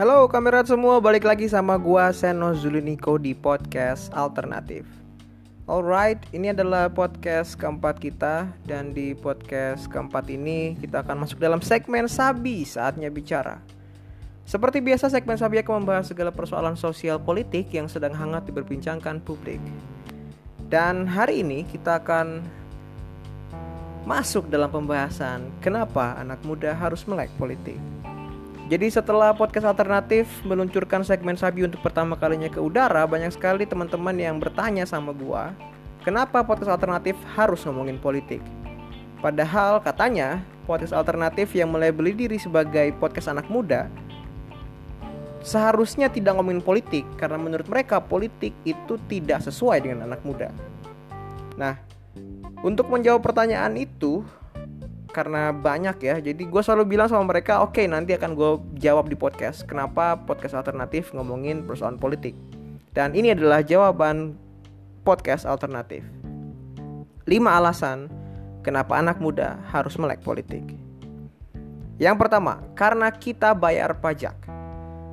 [0.00, 4.88] Halo kamerat semua, balik lagi sama gua Seno Zuliniko di podcast alternatif.
[5.68, 11.60] Alright, ini adalah podcast keempat kita dan di podcast keempat ini kita akan masuk dalam
[11.60, 13.60] segmen Sabi saatnya bicara.
[14.48, 19.60] Seperti biasa segmen Sabi akan membahas segala persoalan sosial politik yang sedang hangat diperbincangkan publik.
[20.72, 22.40] Dan hari ini kita akan
[24.08, 27.99] masuk dalam pembahasan kenapa anak muda harus melek politik.
[28.70, 34.14] Jadi setelah podcast alternatif meluncurkan segmen Sabi untuk pertama kalinya ke udara, banyak sekali teman-teman
[34.14, 35.50] yang bertanya sama gua,
[36.06, 38.38] kenapa podcast alternatif harus ngomongin politik?
[39.18, 43.90] Padahal katanya podcast alternatif yang melabeli diri sebagai podcast anak muda
[45.40, 50.52] seharusnya tidak ngomongin politik karena menurut mereka politik itu tidak sesuai dengan anak muda.
[51.56, 51.80] Nah,
[52.60, 54.20] untuk menjawab pertanyaan itu,
[55.10, 56.16] karena banyak ya.
[56.22, 59.66] Jadi gue selalu bilang sama mereka oke okay, nanti akan gue jawab di podcast.
[59.66, 62.32] Kenapa podcast alternatif ngomongin persoalan politik?
[62.94, 64.34] Dan ini adalah jawaban
[65.02, 66.02] podcast alternatif.
[67.26, 68.10] 5 alasan
[68.66, 70.64] kenapa anak muda harus melek politik.
[72.00, 74.34] Yang pertama karena kita bayar pajak.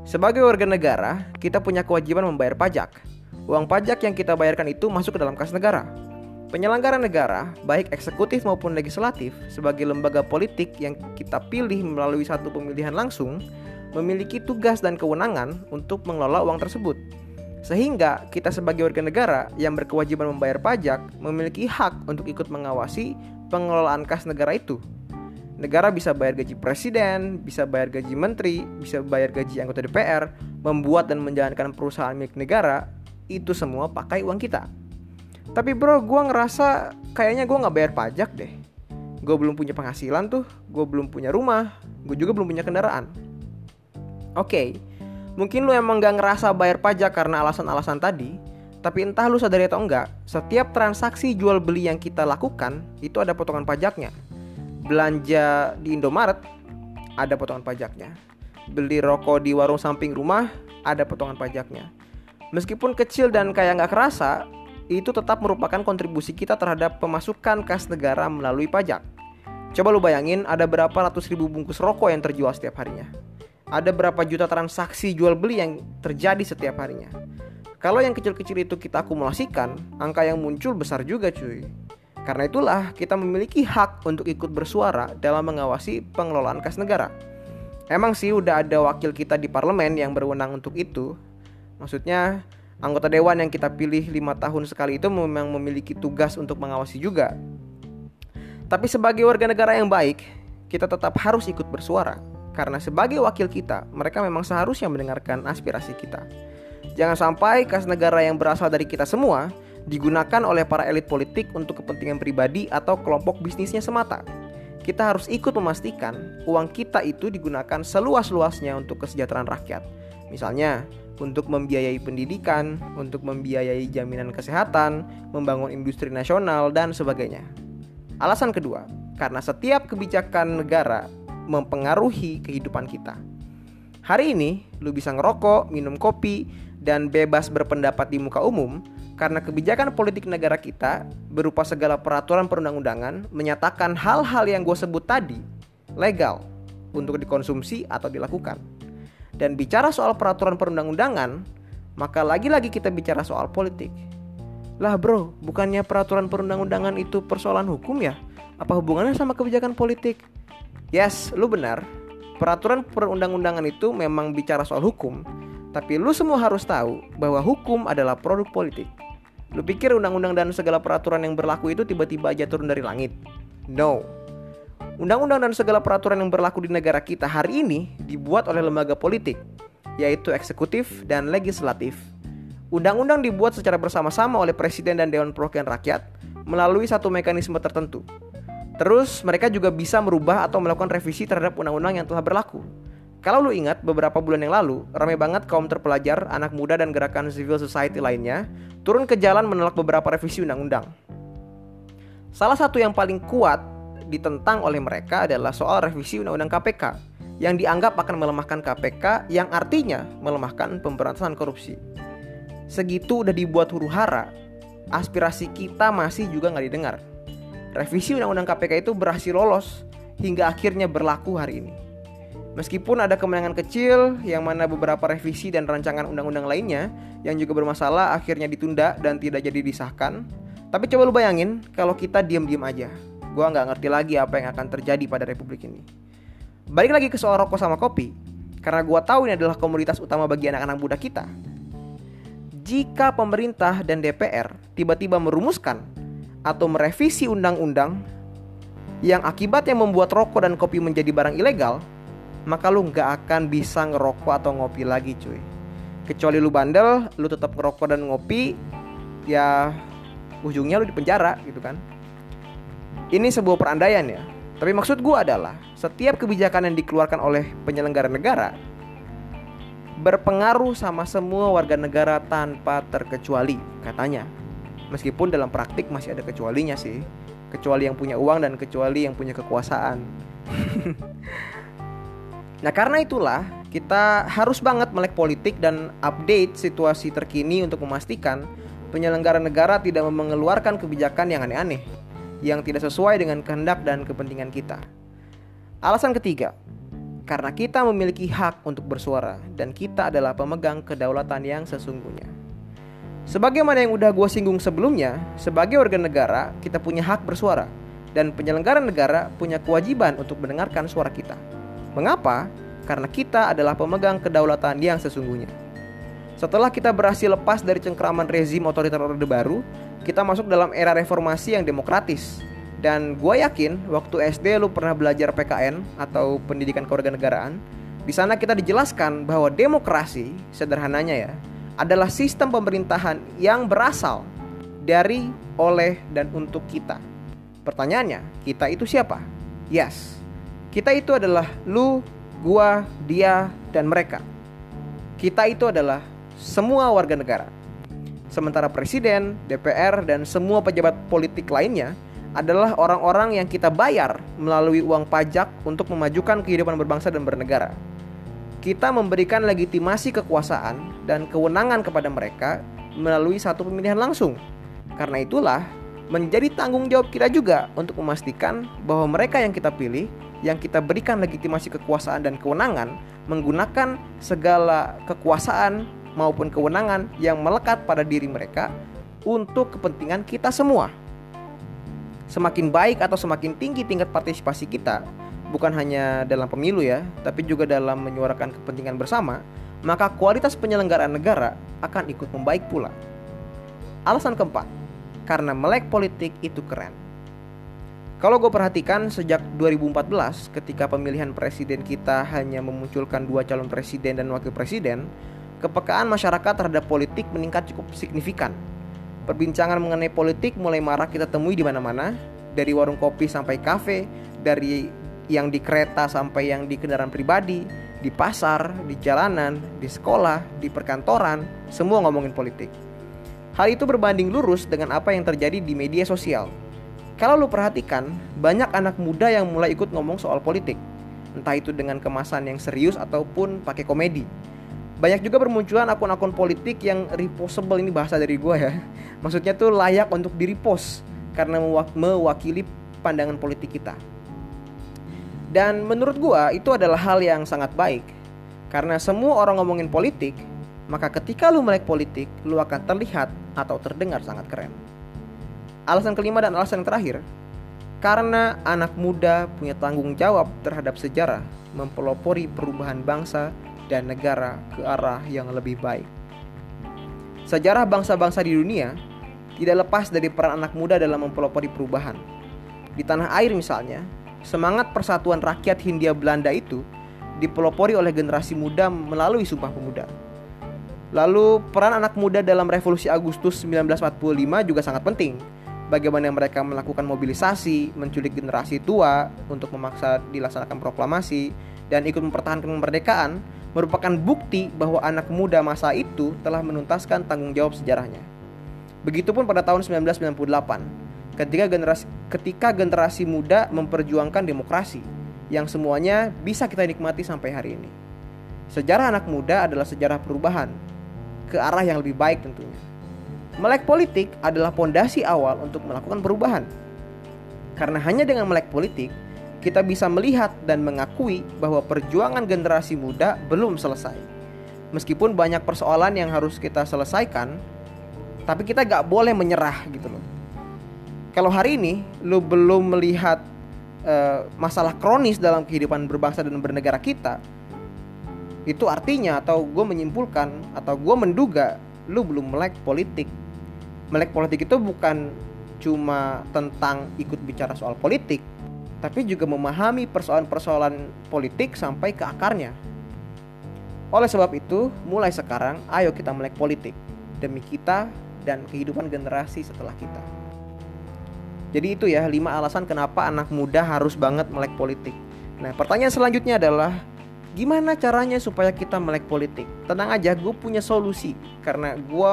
[0.07, 2.95] Sebagai warga negara kita punya kewajiban membayar pajak.
[3.43, 6.07] Uang pajak yang kita bayarkan itu masuk ke dalam kas negara
[6.47, 12.95] Penyelenggara negara, baik eksekutif maupun legislatif, sebagai lembaga politik yang kita pilih melalui satu pemilihan
[12.95, 13.43] langsung,
[13.91, 16.95] memiliki tugas dan kewenangan untuk mengelola uang tersebut.
[17.67, 23.11] Sehingga kita sebagai warga negara yang berkewajiban membayar pajak memiliki hak untuk ikut mengawasi
[23.51, 24.79] pengelolaan kas negara itu.
[25.59, 30.31] Negara bisa bayar gaji presiden, bisa bayar gaji menteri, bisa bayar gaji anggota DPR,
[30.63, 32.87] membuat dan menjalankan perusahaan milik negara,
[33.27, 34.86] itu semua pakai uang kita.
[35.51, 38.51] Tapi bro, gue ngerasa kayaknya gue nggak bayar pajak deh.
[39.21, 41.75] Gue belum punya penghasilan tuh, gue belum punya rumah,
[42.07, 43.11] gue juga belum punya kendaraan.
[44.37, 44.67] Oke, okay,
[45.33, 48.37] mungkin lu emang gak ngerasa bayar pajak karena alasan-alasan tadi,
[48.85, 53.33] tapi entah lu sadari atau enggak, setiap transaksi jual beli yang kita lakukan itu ada
[53.33, 54.13] potongan pajaknya.
[54.87, 56.39] Belanja di Indomaret
[57.17, 58.13] ada potongan pajaknya.
[58.71, 60.47] Beli rokok di warung samping rumah
[60.85, 61.91] ada potongan pajaknya.
[62.55, 64.47] Meskipun kecil dan kayak nggak kerasa,
[64.87, 69.03] itu tetap merupakan kontribusi kita terhadap pemasukan kas negara melalui pajak.
[69.75, 73.07] Coba lu bayangin ada berapa ratus ribu bungkus rokok yang terjual setiap harinya.
[73.67, 77.11] Ada berapa juta transaksi jual beli yang terjadi setiap harinya.
[77.77, 81.61] Kalau yang kecil-kecil itu kita akumulasikan, angka yang muncul besar juga cuy.
[82.25, 87.13] Karena itulah kita memiliki hak untuk ikut bersuara dalam mengawasi pengelolaan kas negara.
[87.87, 91.15] Emang sih udah ada wakil kita di parlemen yang berwenang untuk itu.
[91.79, 92.43] Maksudnya
[92.77, 97.33] Anggota dewan yang kita pilih lima tahun sekali itu memang memiliki tugas untuk mengawasi juga.
[98.69, 100.21] Tapi sebagai warga negara yang baik,
[100.69, 102.21] kita tetap harus ikut bersuara.
[102.53, 106.21] Karena sebagai wakil kita, mereka memang seharusnya mendengarkan aspirasi kita.
[106.93, 109.49] Jangan sampai kas negara yang berasal dari kita semua
[109.89, 114.21] digunakan oleh para elit politik untuk kepentingan pribadi atau kelompok bisnisnya semata.
[114.85, 119.81] Kita harus ikut memastikan uang kita itu digunakan seluas-luasnya untuk kesejahteraan rakyat.
[120.27, 120.83] Misalnya,
[121.17, 127.41] untuk membiayai pendidikan, untuk membiayai jaminan kesehatan, membangun industri nasional, dan sebagainya.
[128.21, 128.85] Alasan kedua,
[129.17, 131.09] karena setiap kebijakan negara
[131.47, 133.17] mempengaruhi kehidupan kita.
[134.05, 136.47] Hari ini, lu bisa ngerokok, minum kopi,
[136.79, 138.79] dan bebas berpendapat di muka umum
[139.17, 145.41] karena kebijakan politik negara kita berupa segala peraturan perundang-undangan menyatakan hal-hal yang gue sebut tadi
[145.97, 146.45] legal
[146.93, 148.61] untuk dikonsumsi atau dilakukan
[149.37, 151.45] dan bicara soal peraturan perundang-undangan,
[151.97, 153.93] maka lagi-lagi kita bicara soal politik.
[154.77, 158.13] Lah bro, bukannya peraturan perundang-undangan itu persoalan hukum ya?
[158.57, 160.21] Apa hubungannya sama kebijakan politik?
[160.93, 161.81] Yes, lu benar.
[162.37, 165.25] Peraturan perundang-undangan itu memang bicara soal hukum,
[165.73, 168.85] tapi lu semua harus tahu bahwa hukum adalah produk politik.
[169.53, 173.09] Lu pikir undang-undang dan segala peraturan yang berlaku itu tiba-tiba aja turun dari langit?
[173.65, 174.05] No,
[174.97, 179.37] Undang-undang dan segala peraturan yang berlaku di negara kita hari ini dibuat oleh lembaga politik,
[179.93, 181.93] yaitu eksekutif dan legislatif.
[182.73, 186.01] Undang-undang dibuat secara bersama-sama oleh Presiden dan Dewan Perwakilan Rakyat
[186.49, 188.01] melalui satu mekanisme tertentu.
[188.81, 192.65] Terus mereka juga bisa merubah atau melakukan revisi terhadap undang-undang yang telah berlaku.
[193.21, 197.29] Kalau lu ingat beberapa bulan yang lalu, ramai banget kaum terpelajar, anak muda dan gerakan
[197.29, 198.49] civil society lainnya
[198.81, 200.89] turun ke jalan menolak beberapa revisi undang-undang.
[202.33, 203.76] Salah satu yang paling kuat
[204.07, 206.83] ditentang oleh mereka adalah soal revisi Undang-Undang KPK
[207.37, 211.77] yang dianggap akan melemahkan KPK yang artinya melemahkan pemberantasan korupsi.
[212.67, 214.33] Segitu udah dibuat huru hara,
[214.89, 216.95] aspirasi kita masih juga nggak didengar.
[217.77, 219.85] Revisi Undang-Undang KPK itu berhasil lolos
[220.17, 221.73] hingga akhirnya berlaku hari ini.
[222.57, 226.89] Meskipun ada kemenangan kecil yang mana beberapa revisi dan rancangan undang-undang lainnya
[227.21, 230.25] yang juga bermasalah akhirnya ditunda dan tidak jadi disahkan.
[230.73, 232.89] Tapi coba lu bayangin kalau kita diam-diam aja.
[233.37, 235.85] Gua nggak ngerti lagi apa yang akan terjadi pada republik ini.
[236.65, 238.09] Balik lagi ke soal rokok sama kopi,
[238.65, 241.29] karena gua tahu ini adalah komoditas utama bagi anak-anak muda kita.
[242.65, 245.85] Jika pemerintah dan DPR tiba-tiba merumuskan
[246.41, 248.01] atau merevisi undang-undang
[249.05, 251.77] yang akibatnya membuat rokok dan kopi menjadi barang ilegal,
[252.49, 255.37] maka lu nggak akan bisa ngerokok atau ngopi lagi cuy
[256.07, 258.55] kecuali lu bandel lu tetap ngerokok dan ngopi
[259.27, 259.75] ya
[260.39, 261.75] ujungnya lu di penjara gitu kan
[263.11, 264.21] ini sebuah perandaian ya.
[264.57, 268.57] Tapi maksud gue adalah setiap kebijakan yang dikeluarkan oleh penyelenggara negara
[269.97, 274.25] berpengaruh sama semua warga negara tanpa terkecuali katanya.
[274.93, 277.01] Meskipun dalam praktik masih ada kecualinya sih.
[277.47, 279.99] Kecuali yang punya uang dan kecuali yang punya kekuasaan.
[282.57, 288.49] Nah karena itulah kita harus banget melek politik dan update situasi terkini untuk memastikan
[288.89, 291.85] penyelenggara negara tidak mengeluarkan kebijakan yang aneh-aneh
[292.41, 294.81] yang tidak sesuai dengan kehendak dan kepentingan kita.
[295.81, 296.57] Alasan ketiga,
[297.27, 302.25] karena kita memiliki hak untuk bersuara dan kita adalah pemegang kedaulatan yang sesungguhnya.
[303.27, 307.67] Sebagaimana yang udah gue singgung sebelumnya, sebagai warga negara kita punya hak bersuara
[308.15, 311.35] dan penyelenggara negara punya kewajiban untuk mendengarkan suara kita.
[311.91, 312.47] Mengapa?
[312.87, 315.51] Karena kita adalah pemegang kedaulatan yang sesungguhnya.
[316.39, 319.59] Setelah kita berhasil lepas dari cengkraman rezim otoriter Orde Baru,
[320.07, 322.39] kita masuk dalam era reformasi yang demokratis.
[322.79, 327.59] Dan gue yakin waktu SD lu pernah belajar PKN atau pendidikan kewarganegaraan,
[328.07, 331.31] di sana kita dijelaskan bahwa demokrasi, sederhananya ya,
[331.75, 334.23] adalah sistem pemerintahan yang berasal
[334.87, 335.27] dari,
[335.59, 337.03] oleh, dan untuk kita.
[337.67, 339.19] Pertanyaannya, kita itu siapa?
[339.67, 340.15] Yes,
[340.71, 341.99] kita itu adalah lu,
[342.39, 344.23] gua, dia, dan mereka.
[345.19, 345.99] Kita itu adalah
[346.39, 347.56] semua warga negara.
[348.37, 351.97] Sementara presiden, DPR, dan semua pejabat politik lainnya
[352.37, 357.73] adalah orang-orang yang kita bayar melalui uang pajak untuk memajukan kehidupan berbangsa dan bernegara.
[358.61, 362.61] Kita memberikan legitimasi kekuasaan dan kewenangan kepada mereka
[362.93, 364.37] melalui satu pemilihan langsung.
[365.01, 365.65] Karena itulah
[366.13, 370.05] menjadi tanggung jawab kita juga untuk memastikan bahwa mereka yang kita pilih
[370.45, 378.01] yang kita berikan legitimasi kekuasaan dan kewenangan menggunakan segala kekuasaan maupun kewenangan yang melekat pada
[378.01, 378.73] diri mereka
[379.21, 380.89] untuk kepentingan kita semua.
[382.27, 385.05] Semakin baik atau semakin tinggi tingkat partisipasi kita,
[385.53, 389.39] bukan hanya dalam pemilu ya, tapi juga dalam menyuarakan kepentingan bersama,
[389.85, 391.55] maka kualitas penyelenggaraan negara
[391.85, 392.91] akan ikut membaik pula.
[394.03, 394.65] Alasan keempat,
[395.23, 396.91] karena melek politik itu keren.
[398.17, 404.33] Kalau gue perhatikan sejak 2014 ketika pemilihan presiden kita hanya memunculkan dua calon presiden dan
[404.33, 405.05] wakil presiden,
[405.59, 408.53] kepekaan masyarakat terhadap politik meningkat cukup signifikan.
[409.27, 412.15] Perbincangan mengenai politik mulai marak kita temui di mana-mana,
[412.55, 414.07] dari warung kopi sampai kafe,
[414.39, 414.87] dari
[415.27, 417.67] yang di kereta sampai yang di kendaraan pribadi,
[417.99, 422.71] di pasar, di jalanan, di sekolah, di perkantoran, semua ngomongin politik.
[423.59, 426.47] Hal itu berbanding lurus dengan apa yang terjadi di media sosial
[427.17, 430.77] kalau lu perhatikan, banyak anak muda yang mulai ikut ngomong soal politik.
[431.33, 434.21] Entah itu dengan kemasan yang serius ataupun pakai komedi.
[434.97, 438.73] Banyak juga bermunculan akun-akun politik yang reposable ini bahasa dari gue ya.
[439.23, 441.05] Maksudnya tuh layak untuk di repost
[441.37, 441.61] karena
[441.93, 442.65] mewakili
[443.05, 443.93] pandangan politik kita.
[445.53, 448.03] Dan menurut gue itu adalah hal yang sangat baik.
[448.73, 450.35] Karena semua orang ngomongin politik,
[450.91, 454.73] maka ketika lu melek politik, lu akan terlihat atau terdengar sangat keren.
[455.87, 457.15] Alasan kelima dan alasan yang terakhir,
[458.03, 461.39] karena anak muda punya tanggung jawab terhadap sejarah
[461.79, 463.55] mempelopori perubahan bangsa
[463.87, 466.05] dan negara ke arah yang lebih baik.
[467.47, 468.95] Sejarah bangsa-bangsa di dunia
[469.55, 472.19] tidak lepas dari peran anak muda dalam mempelopori perubahan.
[472.93, 474.03] Di tanah air misalnya,
[474.43, 476.83] semangat persatuan rakyat Hindia Belanda itu
[477.39, 480.05] dipelopori oleh generasi muda melalui Sumpah Pemuda.
[481.15, 485.39] Lalu peran anak muda dalam Revolusi Agustus 1945 juga sangat penting
[485.87, 491.51] bagaimana mereka melakukan mobilisasi, menculik generasi tua untuk memaksa dilaksanakan proklamasi
[491.87, 493.39] dan ikut mempertahankan kemerdekaan
[493.71, 498.19] merupakan bukti bahwa anak muda masa itu telah menuntaskan tanggung jawab sejarahnya.
[499.05, 504.99] Begitupun pada tahun 1998, ketika generasi ketika generasi muda memperjuangkan demokrasi
[505.47, 507.89] yang semuanya bisa kita nikmati sampai hari ini.
[508.67, 510.67] Sejarah anak muda adalah sejarah perubahan
[511.47, 512.75] ke arah yang lebih baik tentunya.
[513.57, 516.63] Melek politik adalah pondasi awal untuk melakukan perubahan.
[517.73, 519.09] Karena hanya dengan melek politik,
[519.65, 524.13] kita bisa melihat dan mengakui bahwa perjuangan generasi muda belum selesai.
[524.93, 527.57] Meskipun banyak persoalan yang harus kita selesaikan,
[528.45, 530.21] tapi kita gak boleh menyerah gitu loh.
[531.33, 533.41] Kalau hari ini lu belum melihat
[534.05, 537.41] uh, masalah kronis dalam kehidupan berbangsa dan bernegara kita,
[538.69, 543.25] itu artinya atau gue menyimpulkan atau gue menduga lu belum melek politik.
[544.07, 545.27] Melek politik itu bukan
[545.83, 548.39] cuma tentang ikut bicara soal politik,
[549.03, 552.71] tapi juga memahami persoalan-persoalan politik sampai ke akarnya.
[554.07, 556.95] Oleh sebab itu, mulai sekarang ayo kita melek politik
[557.43, 558.07] demi kita
[558.47, 560.23] dan kehidupan generasi setelah kita.
[561.75, 565.13] Jadi itu ya lima alasan kenapa anak muda harus banget melek politik.
[565.59, 566.95] Nah pertanyaan selanjutnya adalah
[567.59, 569.67] gimana caranya supaya kita melek politik?
[569.83, 572.31] Tenang aja, gue punya solusi karena gue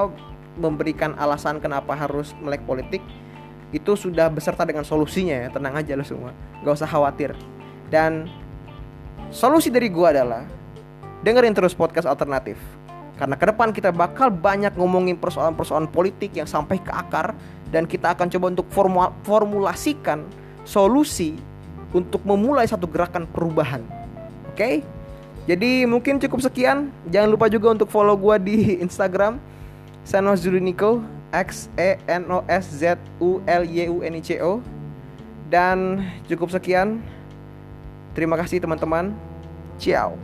[0.59, 3.03] memberikan alasan kenapa harus melek politik
[3.75, 6.31] itu sudah beserta dengan solusinya ya tenang aja lo semua
[6.63, 7.35] gak usah khawatir
[7.91, 8.31] dan
[9.35, 10.47] solusi dari gua adalah
[11.27, 12.55] dengerin terus podcast alternatif
[13.15, 17.35] karena ke depan kita bakal banyak ngomongin persoalan-persoalan politik yang sampai ke akar
[17.71, 18.67] dan kita akan coba untuk
[19.23, 20.27] formulasikan
[20.67, 21.39] solusi
[21.95, 23.87] untuk memulai satu gerakan perubahan.
[24.51, 24.59] Oke?
[24.59, 24.75] Okay?
[25.45, 26.91] Jadi mungkin cukup sekian.
[27.07, 29.39] Jangan lupa juga untuk follow gua di Instagram
[30.05, 31.01] Sanos Juliniko
[31.33, 34.61] X E N O S Z U L Y U N I C O.
[35.49, 37.01] Dan cukup sekian.
[38.13, 39.17] Terima kasih teman-teman.
[39.81, 40.15] Ciao.